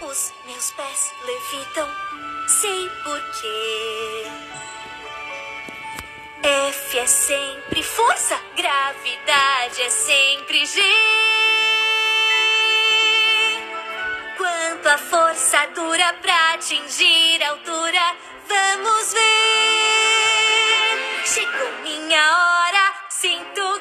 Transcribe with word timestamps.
Os 0.00 0.32
meus 0.46 0.70
pés 0.72 1.12
levitam, 1.24 1.88
sei 2.48 2.90
porquê. 3.04 4.26
F 6.42 6.98
é 6.98 7.06
sempre 7.06 7.82
força, 7.82 8.36
gravidade 8.56 9.82
é 9.82 9.90
sempre 9.90 10.66
G. 10.66 10.80
Quanto 14.36 14.88
a 14.88 14.98
força 14.98 15.66
dura 15.74 16.12
pra 16.14 16.54
atingir 16.54 17.42
a 17.42 17.50
altura, 17.50 18.16
vamos 18.48 19.12
ver. 19.12 19.22
Chegou 21.24 21.72
minha 21.82 22.38
hora, 22.38 22.94
sinto 23.08 23.71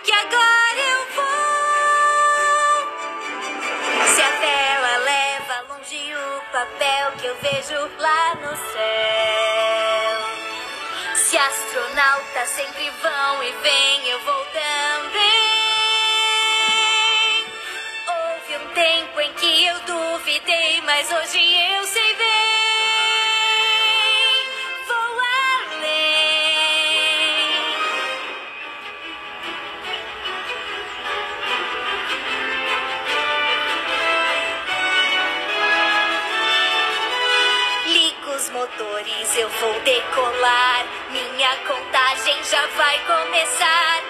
vejo 7.51 7.91
lá 7.99 8.35
no 8.35 8.55
céu. 8.55 10.21
Se 11.15 11.37
astronautas 11.37 12.49
sempre 12.49 12.89
vão 13.01 13.43
e 13.43 13.51
vêm, 13.51 14.09
eu 14.09 14.19
vou 14.19 14.45
também. 14.45 15.21
Houve 18.07 18.57
um 18.57 18.67
tempo 18.73 19.21
em 19.21 19.33
que 19.33 19.65
eu 19.65 19.79
duvidei, 19.81 20.81
mas 20.81 21.11
hoje 21.11 21.39
eu 21.73 21.83
sei 21.85 22.15
bem. 22.15 22.40
Eu 38.83 39.47
vou 39.47 39.79
decolar. 39.81 40.85
Minha 41.11 41.55
contagem 41.67 42.43
já 42.43 42.65
vai 42.75 42.97
começar. 43.05 44.00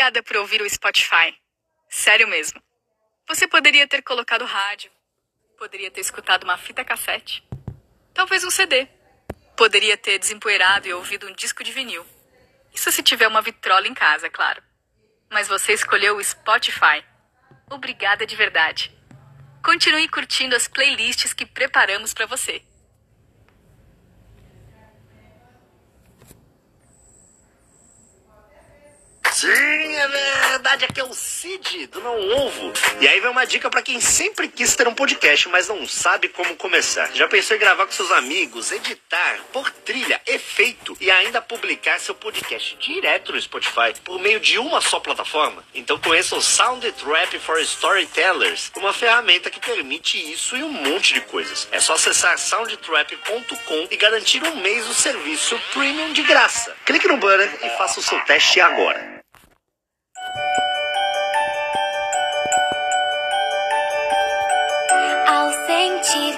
Obrigada 0.00 0.22
por 0.22 0.38
ouvir 0.38 0.62
o 0.62 0.70
Spotify. 0.70 1.36
Sério 1.90 2.26
mesmo. 2.26 2.58
Você 3.28 3.46
poderia 3.46 3.86
ter 3.86 4.00
colocado 4.00 4.46
rádio. 4.46 4.90
Poderia 5.58 5.90
ter 5.90 6.00
escutado 6.00 6.44
uma 6.44 6.56
fita 6.56 6.82
cassete. 6.82 7.46
Talvez 8.14 8.42
um 8.42 8.50
CD. 8.50 8.88
Poderia 9.54 9.98
ter 9.98 10.18
desempoeirado 10.18 10.88
e 10.88 10.94
ouvido 10.94 11.26
um 11.28 11.34
disco 11.34 11.62
de 11.62 11.70
vinil. 11.70 12.02
Isso 12.72 12.90
se 12.90 13.02
tiver 13.02 13.28
uma 13.28 13.42
vitrola 13.42 13.86
em 13.86 13.92
casa, 13.92 14.28
é 14.28 14.30
claro. 14.30 14.62
Mas 15.28 15.48
você 15.48 15.74
escolheu 15.74 16.16
o 16.16 16.24
Spotify. 16.24 17.04
Obrigada 17.70 18.24
de 18.24 18.34
verdade. 18.34 18.90
Continue 19.62 20.08
curtindo 20.08 20.56
as 20.56 20.66
playlists 20.66 21.34
que 21.34 21.44
preparamos 21.44 22.14
para 22.14 22.24
você. 22.24 22.62
Sim, 29.40 29.96
é 29.96 30.06
verdade. 30.06 30.84
Aqui 30.84 31.00
é 31.00 31.04
o 31.04 31.14
Cid 31.14 31.86
do 31.86 32.02
Não 32.02 32.44
Ovo. 32.44 32.74
E 33.00 33.08
aí 33.08 33.20
vem 33.20 33.30
uma 33.30 33.46
dica 33.46 33.70
pra 33.70 33.80
quem 33.80 33.98
sempre 33.98 34.48
quis 34.48 34.76
ter 34.76 34.86
um 34.86 34.92
podcast, 34.92 35.48
mas 35.48 35.66
não 35.66 35.88
sabe 35.88 36.28
como 36.28 36.54
começar. 36.56 37.10
Já 37.14 37.26
pensou 37.26 37.56
em 37.56 37.60
gravar 37.60 37.86
com 37.86 37.92
seus 37.92 38.10
amigos, 38.10 38.70
editar, 38.70 39.38
pôr 39.50 39.70
trilha, 39.70 40.20
efeito 40.26 40.94
e 41.00 41.10
ainda 41.10 41.40
publicar 41.40 41.98
seu 41.98 42.14
podcast 42.14 42.76
direto 42.76 43.32
no 43.32 43.40
Spotify 43.40 43.94
por 44.04 44.20
meio 44.20 44.40
de 44.40 44.58
uma 44.58 44.82
só 44.82 45.00
plataforma? 45.00 45.64
Então 45.74 45.98
conheça 45.98 46.36
o 46.36 46.42
Sound 46.42 46.92
Trap 46.92 47.38
for 47.38 47.58
Storytellers, 47.62 48.70
uma 48.76 48.92
ferramenta 48.92 49.48
que 49.48 49.58
permite 49.58 50.18
isso 50.30 50.54
e 50.54 50.62
um 50.62 50.68
monte 50.68 51.14
de 51.14 51.22
coisas. 51.22 51.66
É 51.72 51.80
só 51.80 51.94
acessar 51.94 52.38
soundtrap.com 52.38 53.88
e 53.90 53.96
garantir 53.96 54.42
um 54.44 54.56
mês 54.56 54.84
do 54.84 54.92
serviço 54.92 55.58
premium 55.72 56.12
de 56.12 56.22
graça. 56.24 56.76
Clique 56.84 57.08
no 57.08 57.16
banner 57.16 57.50
e 57.62 57.70
faça 57.78 58.00
o 58.00 58.02
seu 58.02 58.20
teste 58.26 58.60
agora. 58.60 59.19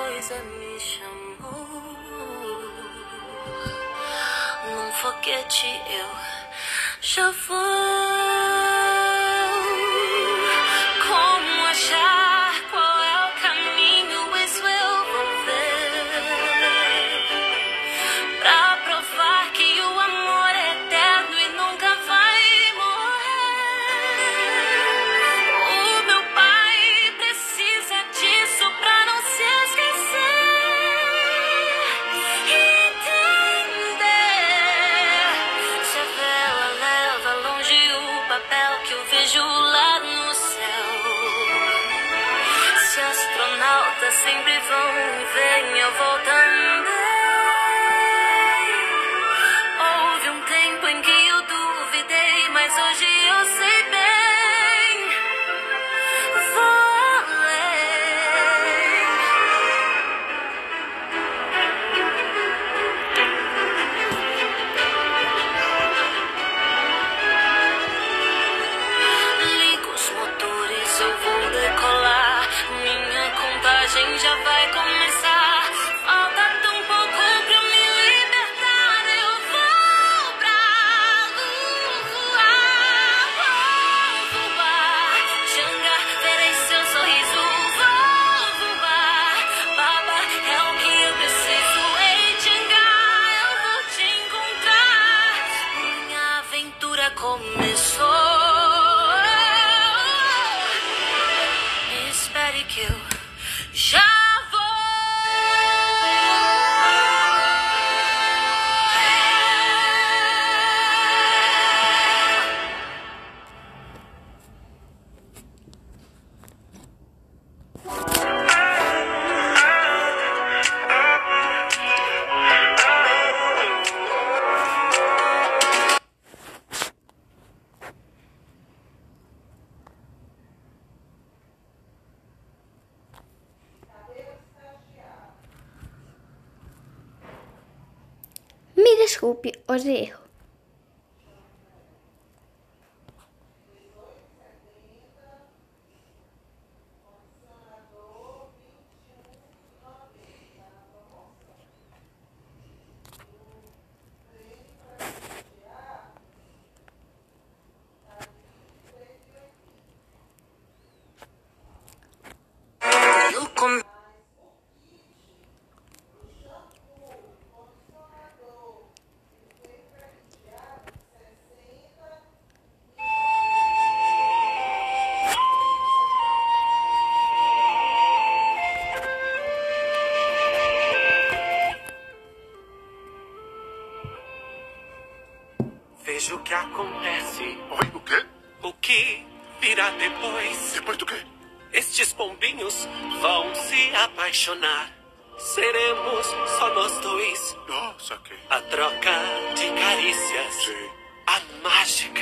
coisa 0.00 0.36
me 0.42 0.80
chamou. 0.80 1.92
Num 4.70 4.92
foguete 4.92 5.66
eu 5.90 6.08
já 7.02 7.30
vou. 7.30 8.69
Sempre 44.22 44.58
vão 44.60 44.90
e 44.98 45.24
vêm, 45.32 45.78
eu 45.78 45.92
conmigo. 97.20 97.59
Desculpe 139.20 139.52
os 139.68 139.84
erros. 139.84 140.29
Que 186.50 186.54
acontece, 186.54 187.44
Oi, 187.70 187.90
o 187.94 188.00
quê? 188.00 188.26
o 188.64 188.72
que 188.72 189.24
virá 189.60 189.90
depois. 189.90 190.72
Depois 190.74 190.96
do 190.98 191.06
quê? 191.06 191.14
Estes 191.72 192.12
pombinhos 192.12 192.88
vão 193.20 193.54
se 193.54 193.94
apaixonar. 193.94 194.90
Seremos 195.38 196.26
só 196.58 196.74
nós 196.74 196.98
dois. 196.98 197.56
Nossa, 197.68 198.16
que... 198.18 198.34
A 198.50 198.60
troca 198.62 199.12
de 199.54 199.70
carícias. 199.80 200.54
Sim, 200.54 200.90
A 201.28 201.40
mágica 201.62 202.20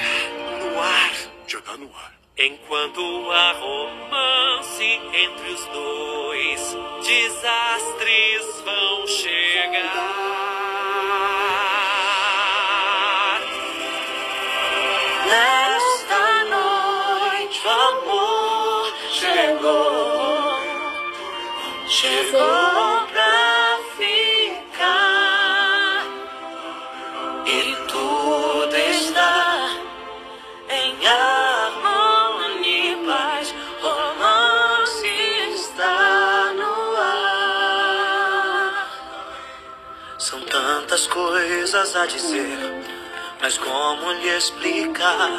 no 0.61 0.79
ar. 0.79 1.13
já 1.47 1.63
tá 1.63 1.79
no 1.79 1.87
ar. 1.97 2.13
Enquanto 2.37 3.01
há 3.33 3.53
romance 3.53 4.85
entre 4.85 5.53
os 5.53 5.65
dois, 5.65 6.77
desastres 7.07 8.61
vão 8.63 9.07
chegar. 9.07 10.28
Nesta 15.29 16.45
noite 16.45 17.61
o 17.67 17.71
amor 17.71 18.93
chegou, 19.11 20.57
chegou 21.87 23.07
pra 23.13 23.79
ficar. 23.99 26.07
E 27.45 27.77
tudo 27.89 28.75
está 28.75 29.69
em 30.71 31.07
harmonia 31.07 32.93
e 32.93 32.97
paz, 33.07 33.55
romance 33.83 35.07
está 35.55 36.55
no 36.55 36.97
ar. 36.97 38.89
São 40.19 40.41
tantas 40.41 41.07
coisas 41.07 41.95
a 41.95 42.07
dizer, 42.07 42.68
explicar 44.39 45.31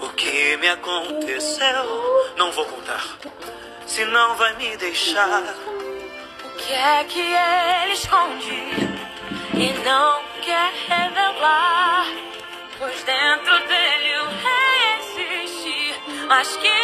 o 0.00 0.08
que 0.10 0.56
me 0.58 0.68
aconteceu? 0.68 2.32
Não 2.36 2.52
vou 2.52 2.64
contar, 2.64 3.04
senão 3.86 4.36
vai 4.36 4.54
me 4.56 4.76
deixar. 4.76 5.42
O 6.44 6.50
que 6.58 6.72
é 6.72 7.04
que 7.04 7.20
ele 7.20 7.92
esconde 7.92 8.54
e 9.54 9.72
não 9.84 10.22
quer 10.42 10.72
revelar? 10.88 12.06
Pois 12.78 13.02
dentro 13.02 13.58
dele 13.66 14.12
rei 14.42 14.98
existe, 15.00 16.00
mas 16.28 16.56
que 16.56 16.81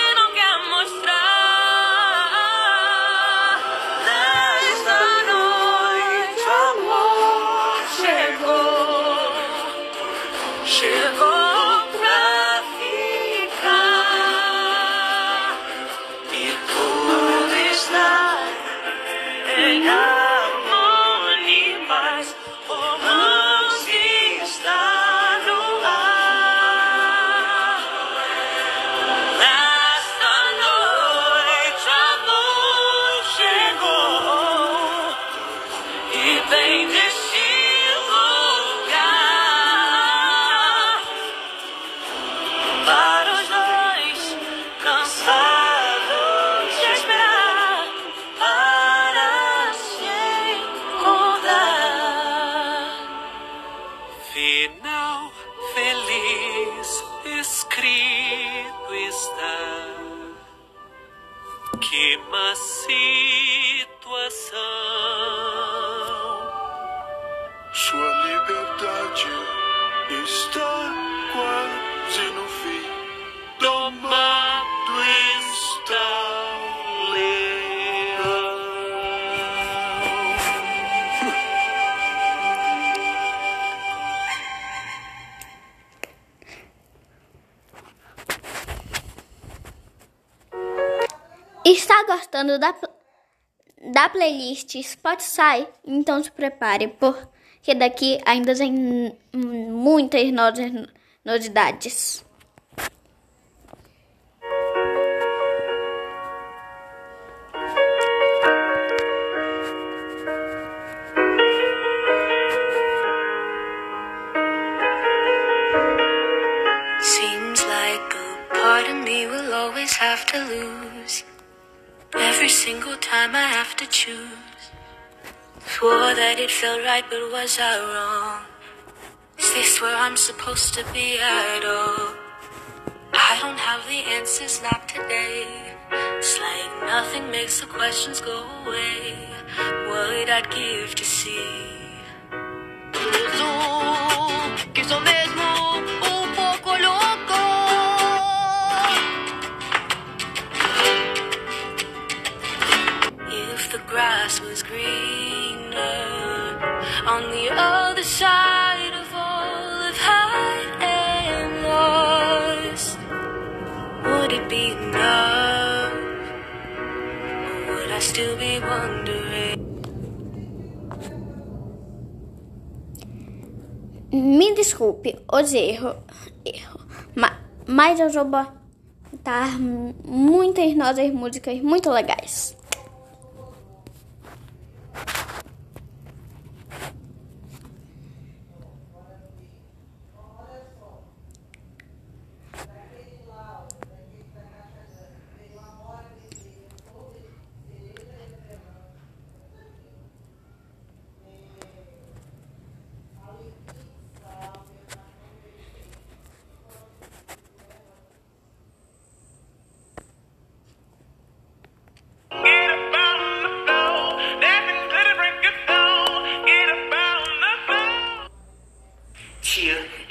escrito 57.79 58.95
está 58.95 59.59
que 61.81 62.17
uma 62.29 62.55
situação. 62.57 62.99
Sua 67.73 68.11
liberdade 68.25 69.29
está 70.25 71.18
Está 91.71 92.03
gostando 92.07 92.59
da, 92.59 92.75
da 93.93 94.09
playlist 94.09 94.75
Spotify? 94.83 95.67
Então 95.85 96.23
se 96.25 96.31
prepare, 96.31 96.89
porque 96.89 97.75
daqui 97.75 98.19
ainda 98.25 98.55
tem 98.55 98.73
muitas 99.35 100.33
no- 100.33 100.89
novidades. 101.23 102.25
Single 122.59 122.97
time 122.97 123.37
I 123.37 123.47
have 123.59 123.77
to 123.77 123.87
choose. 123.87 124.63
Swore 125.65 126.13
that 126.21 126.41
it 126.41 126.51
felt 126.51 126.83
right, 126.83 127.05
but 127.09 127.23
was 127.31 127.57
I 127.61 127.75
wrong? 127.79 128.41
Is 129.39 129.49
this 129.55 129.81
where 129.81 129.95
I'm 129.95 130.17
supposed 130.17 130.75
to 130.75 130.83
be 130.93 131.09
at 131.21 131.63
all? 131.65 132.17
I 133.15 133.39
don't 133.41 133.61
have 133.69 133.87
the 133.87 134.01
answers, 134.17 134.61
not 134.61 134.89
today. 134.89 135.47
It's 136.19 136.35
like 136.47 136.73
nothing 136.95 137.31
makes 137.31 137.61
the 137.61 137.67
questions 137.67 138.21
go 138.21 138.39
away. 138.63 139.29
What 139.87 140.29
I'd 140.29 140.51
give 140.51 140.97
to 140.97 141.05
see. 141.05 141.69
Que 142.93 144.08
on 157.07 157.31
the 157.31 157.49
other 157.51 158.03
side 158.05 158.93
of 158.95 159.09
all 159.15 159.89
of 159.89 159.97
hide 159.97 160.83
and 160.83 161.63
lost, 161.65 162.99
would 164.05 164.33
it 164.33 164.49
be 164.49 164.73
enough? 164.73 165.93
Or 167.69 167.75
would 167.77 167.91
I 167.93 167.99
still 168.01 168.37
be 168.37 168.59
wondering? 168.61 169.57
Me 174.11 174.55
desculpe 174.55 175.17
os 175.31 175.53
erros, 175.53 175.97
erro, 176.45 176.81
ma- 177.15 177.39
mas 177.67 178.01
eu 178.01 178.09
vou 178.11 178.25
botar 178.25 179.59
muitas 180.05 180.75
novas 180.75 181.13
músicas 181.13 181.61
muito 181.61 181.91
legais. 181.91 182.57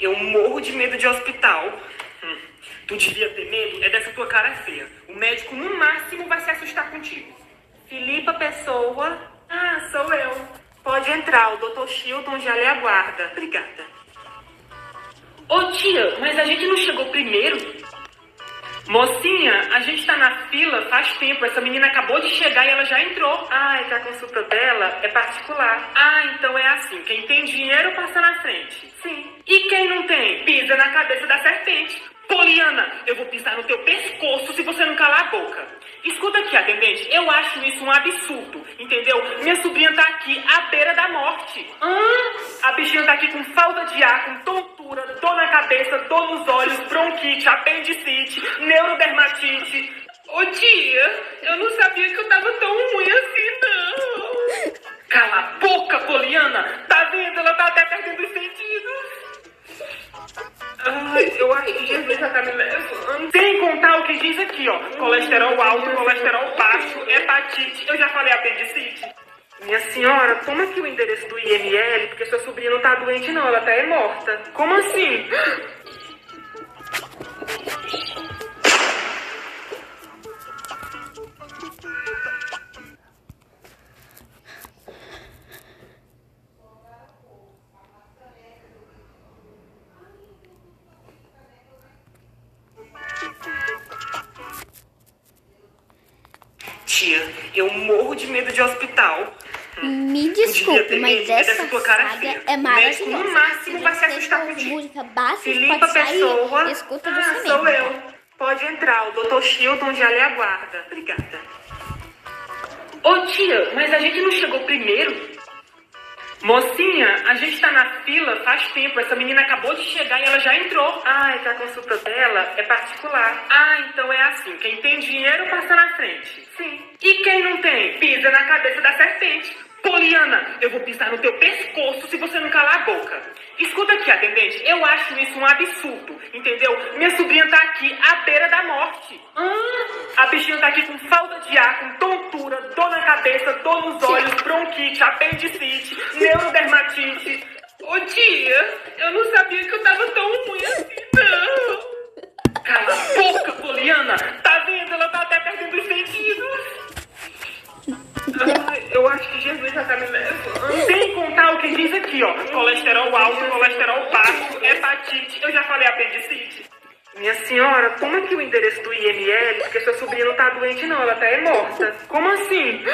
Eu 0.08 0.16
morro 0.16 0.60
de 0.60 0.72
medo 0.72 0.96
de 0.96 1.06
hospital. 1.06 1.72
Hum, 2.22 2.36
tu 2.86 2.96
devia 2.96 3.28
ter 3.30 3.50
medo 3.50 3.84
é 3.84 3.90
dessa 3.90 4.10
tua 4.12 4.26
cara 4.26 4.50
feia. 4.64 4.86
O 5.08 5.14
médico, 5.14 5.54
no 5.54 5.76
máximo, 5.76 6.26
vai 6.26 6.40
se 6.40 6.50
assustar 6.50 6.90
contigo. 6.90 7.32
Filipa 7.88 8.32
Pessoa. 8.34 9.18
Ah, 9.48 9.88
sou 9.90 10.12
eu. 10.12 10.48
Pode 10.82 11.10
entrar, 11.10 11.54
o 11.54 11.56
Dr. 11.56 11.86
Shilton 11.88 12.38
já 12.40 12.54
lhe 12.54 12.66
aguarda. 12.66 13.28
Obrigada. 13.32 13.86
Ô 15.48 15.72
tia, 15.72 16.16
mas 16.20 16.38
a 16.38 16.44
gente 16.44 16.66
não 16.66 16.76
chegou 16.76 17.06
primeiro? 17.06 17.77
Mocinha, 18.88 19.68
a 19.74 19.80
gente 19.80 20.06
tá 20.06 20.16
na 20.16 20.48
fila 20.48 20.82
faz 20.88 21.12
tempo. 21.18 21.44
Essa 21.44 21.60
menina 21.60 21.86
acabou 21.88 22.18
de 22.20 22.30
chegar 22.30 22.66
e 22.66 22.70
ela 22.70 22.84
já 22.84 23.00
entrou. 23.02 23.46
Ah, 23.50 23.80
é 23.80 23.84
que 23.84 23.94
a 23.94 24.00
consulta 24.00 24.42
dela 24.44 24.98
é 25.02 25.08
particular. 25.08 25.92
Ah, 25.94 26.24
então 26.34 26.56
é 26.58 26.68
assim. 26.68 27.02
Quem 27.02 27.22
tem 27.26 27.44
dinheiro 27.44 27.94
passa 27.94 28.18
na 28.20 28.40
frente. 28.40 28.88
Sim. 29.02 29.30
E 29.46 29.68
quem 29.68 29.88
não 29.88 30.06
tem, 30.06 30.42
pisa 30.44 30.74
na 30.76 30.90
cabeça 30.90 31.26
da 31.26 31.38
serpente. 31.38 32.02
Poliana, 32.28 33.02
eu 33.06 33.16
vou 33.16 33.26
pisar 33.26 33.56
no 33.56 33.64
teu 33.64 33.78
pescoço 33.84 34.52
se 34.52 34.62
você 34.62 34.84
não 34.84 34.94
calar 34.96 35.28
a 35.28 35.30
boca. 35.30 35.66
Escuta 36.04 36.38
aqui, 36.38 36.56
atendente, 36.56 37.08
eu 37.10 37.28
acho 37.30 37.64
isso 37.64 37.82
um 37.82 37.90
absurdo, 37.90 38.64
entendeu? 38.78 39.16
Minha 39.42 39.56
sobrinha 39.56 39.92
tá 39.94 40.02
aqui 40.02 40.42
à 40.46 40.60
beira 40.70 40.94
da 40.94 41.08
morte. 41.08 41.66
Hã? 41.80 41.98
A 42.62 42.72
bichinha 42.72 43.04
tá 43.04 43.14
aqui 43.14 43.28
com 43.28 43.42
falta 43.54 43.84
de 43.86 44.02
ar, 44.02 44.24
com 44.26 44.44
tontura, 44.44 44.77
dor 44.94 45.36
na 45.36 45.48
cabeça, 45.48 45.98
dor 46.08 46.30
nos 46.30 46.48
olhos, 46.48 46.78
bronquite, 46.88 47.48
apendicite, 47.48 48.42
neurodermatite. 48.60 49.92
Ô 50.28 50.44
tia, 50.46 51.24
eu 51.42 51.56
não 51.56 51.70
sabia 51.70 52.08
que 52.08 52.20
eu 52.20 52.28
tava 52.28 52.52
tão 52.54 52.92
ruim 52.92 53.10
assim, 53.10 53.50
não. 53.62 54.72
Cala 55.08 55.38
a 55.38 55.42
boca, 55.58 55.98
Poliana! 56.00 56.84
Tá 56.86 57.04
vendo? 57.04 57.40
Ela 57.40 57.54
tá 57.54 57.66
até 57.66 57.84
perdendo 57.86 58.22
os 58.22 58.32
sentidos. 58.32 59.28
Ai, 60.84 61.32
eu 61.38 61.52
acho 61.52 61.72
que 61.74 61.86
Jesus 61.86 62.18
já 62.18 62.30
tá 62.30 62.42
me 62.42 62.52
levando. 62.52 63.30
Sem 63.32 63.60
contar 63.60 64.00
o 64.00 64.04
que 64.04 64.18
diz 64.18 64.38
aqui, 64.38 64.68
ó. 64.68 64.78
Colesterol 64.98 65.60
alto, 65.60 65.90
colesterol 65.96 66.56
baixo, 66.56 66.98
hepatite. 67.08 67.88
Eu 67.88 67.96
já 67.96 68.08
falei 68.10 68.32
apendicite. 68.32 69.17
Minha 69.60 69.80
senhora, 69.90 70.36
toma 70.44 70.62
aqui 70.62 70.80
o 70.80 70.86
endereço 70.86 71.26
do 71.28 71.38
IML, 71.38 72.08
porque 72.08 72.26
sua 72.26 72.38
sobrinha 72.40 72.70
não 72.70 72.80
tá 72.80 72.94
doente, 72.94 73.32
não. 73.32 73.46
Ela 73.46 73.60
tá 73.60 73.72
é 73.72 73.86
morta. 73.86 74.40
Como 74.54 74.72
assim? 74.74 75.28
Tia, 96.86 97.34
eu 97.54 97.72
morro 97.72 98.14
de 98.14 98.26
medo 98.28 98.52
de 98.52 98.62
hospital. 98.62 99.34
Me 99.82 100.30
desculpe, 100.30 100.98
mas 100.98 101.28
essa 101.28 101.54
saga 101.80 102.42
é 102.46 102.56
maravilhosa. 102.56 103.24
no 103.24 103.32
máximo, 103.32 103.78
vai 103.80 103.94
se 103.94 104.04
assustar 104.04 104.46
contigo. 104.46 104.70
música 104.70 105.04
básica, 105.04 105.42
Filipa 105.42 105.86
Spotify, 105.88 106.12
Pessoa. 106.12 106.70
escuta 106.70 107.10
ah, 107.10 107.22
você 107.22 107.48
sou 107.48 107.62
mesmo. 107.62 107.86
eu. 107.86 108.18
Pode 108.38 108.64
entrar, 108.66 109.08
o 109.08 109.12
Dr. 109.12 109.42
Shilton 109.42 109.94
já 109.94 110.08
lhe 110.10 110.20
aguarda. 110.20 110.84
Obrigada. 110.86 111.40
Ô 113.02 113.26
tia, 113.26 113.72
mas 113.74 113.92
a 113.92 113.98
gente 113.98 114.20
não 114.20 114.30
chegou 114.32 114.60
primeiro? 114.60 115.38
Mocinha, 116.42 117.24
a 117.26 117.34
gente 117.34 117.60
tá 117.60 117.70
na 117.72 118.02
fila 118.02 118.36
faz 118.44 118.70
tempo. 118.72 119.00
Essa 119.00 119.16
menina 119.16 119.40
acabou 119.40 119.74
de 119.74 119.82
chegar 119.82 120.20
e 120.20 120.24
ela 120.24 120.38
já 120.38 120.54
entrou. 120.56 121.02
Ah, 121.04 121.34
é 121.34 121.38
que 121.38 121.48
a 121.48 121.54
consulta 121.54 121.96
dela 121.98 122.54
é 122.56 122.62
particular. 122.62 123.44
Ah, 123.50 123.80
então 123.88 124.12
é 124.12 124.22
assim. 124.22 124.56
Quem 124.58 124.76
tem 124.76 125.00
dinheiro 125.00 125.50
passa 125.50 125.74
na 125.74 125.96
frente. 125.96 126.48
Sim. 126.56 126.80
E 127.02 127.14
quem 127.24 127.42
não 127.42 127.60
tem, 127.60 127.98
pisa 127.98 128.30
na 128.30 128.44
cabeça 128.44 128.80
da 128.80 128.96
serpente. 128.96 129.67
Poliana, 129.82 130.58
eu 130.60 130.70
vou 130.70 130.80
pisar 130.80 131.10
no 131.10 131.18
teu 131.18 131.32
pescoço 131.38 132.08
se 132.08 132.16
você 132.16 132.38
não 132.40 132.50
calar 132.50 132.82
a 132.82 132.84
boca. 132.84 133.22
Escuta 133.58 133.92
aqui, 133.92 134.10
atendente, 134.10 134.62
eu 134.64 134.84
acho 134.84 135.18
isso 135.18 135.38
um 135.38 135.44
absurdo, 135.44 136.20
entendeu? 136.32 136.76
Minha 136.96 137.10
sobrinha 137.16 137.48
tá 137.48 137.56
aqui 137.56 137.96
à 138.02 138.16
beira 138.24 138.48
da 138.48 138.62
morte. 138.64 139.20
Ah, 139.34 140.22
a 140.22 140.26
bichinha 140.26 140.58
tá 140.58 140.68
aqui 140.68 140.82
com 140.82 140.98
falta 141.08 141.40
de 141.40 141.58
ar, 141.58 141.80
com 141.80 141.98
tontura, 141.98 142.60
dor 142.76 142.90
na 142.90 143.02
cabeça, 143.02 143.52
dor 143.64 143.84
nos 143.84 144.02
olhos, 144.04 144.34
bronquite, 144.42 145.02
apendicite, 145.02 145.96
neurodermatite. 146.14 147.44
Ô 147.82 148.00
tia, 148.00 148.78
eu 148.98 149.10
não 149.12 149.24
sabia 149.32 149.64
que 149.64 149.74
eu 149.74 149.82
tava 149.82 150.06
tão 150.08 150.44
ruim 150.46 150.64
assim, 150.64 150.96
não. 151.14 152.62
Cala 152.62 152.92
a 152.92 153.14
boca, 153.16 153.52
Poliana. 153.52 154.16
Tá 154.42 154.58
vendo? 154.66 154.92
Ela 154.92 155.08
tá 155.08 155.22
até 155.22 155.40
perdendo 155.40 155.76
os 155.78 155.86
sentidos. 155.86 156.87
Eu 158.90 159.08
acho 159.08 159.28
que 159.30 159.40
Jesus 159.40 159.72
já 159.72 159.84
tá 159.84 159.96
me. 159.96 160.06
Sem 160.86 161.14
contar 161.14 161.54
o 161.54 161.58
que 161.58 161.74
diz 161.76 161.92
aqui, 161.94 162.22
ó. 162.22 162.34
Colesterol 162.52 163.16
alto, 163.16 163.44
colesterol 163.50 164.10
baixo, 164.10 164.58
hepatite. 164.62 165.42
Eu 165.42 165.52
já 165.52 165.62
falei 165.64 165.86
apendicite. 165.88 166.68
Minha 167.16 167.34
senhora, 167.46 167.90
como 167.98 168.16
é 168.16 168.20
que 168.22 168.34
o 168.34 168.40
endereço 168.40 168.80
do 168.82 168.94
IML? 168.94 169.58
Porque 169.62 169.80
sua 169.80 169.94
sobrinha 169.94 170.24
não 170.24 170.34
tá 170.34 170.50
doente, 170.50 170.86
não. 170.86 171.02
Ela 171.02 171.14
tá 171.16 171.26
é 171.26 171.40
morta. 171.42 171.94
Como 172.08 172.28
assim? 172.28 172.84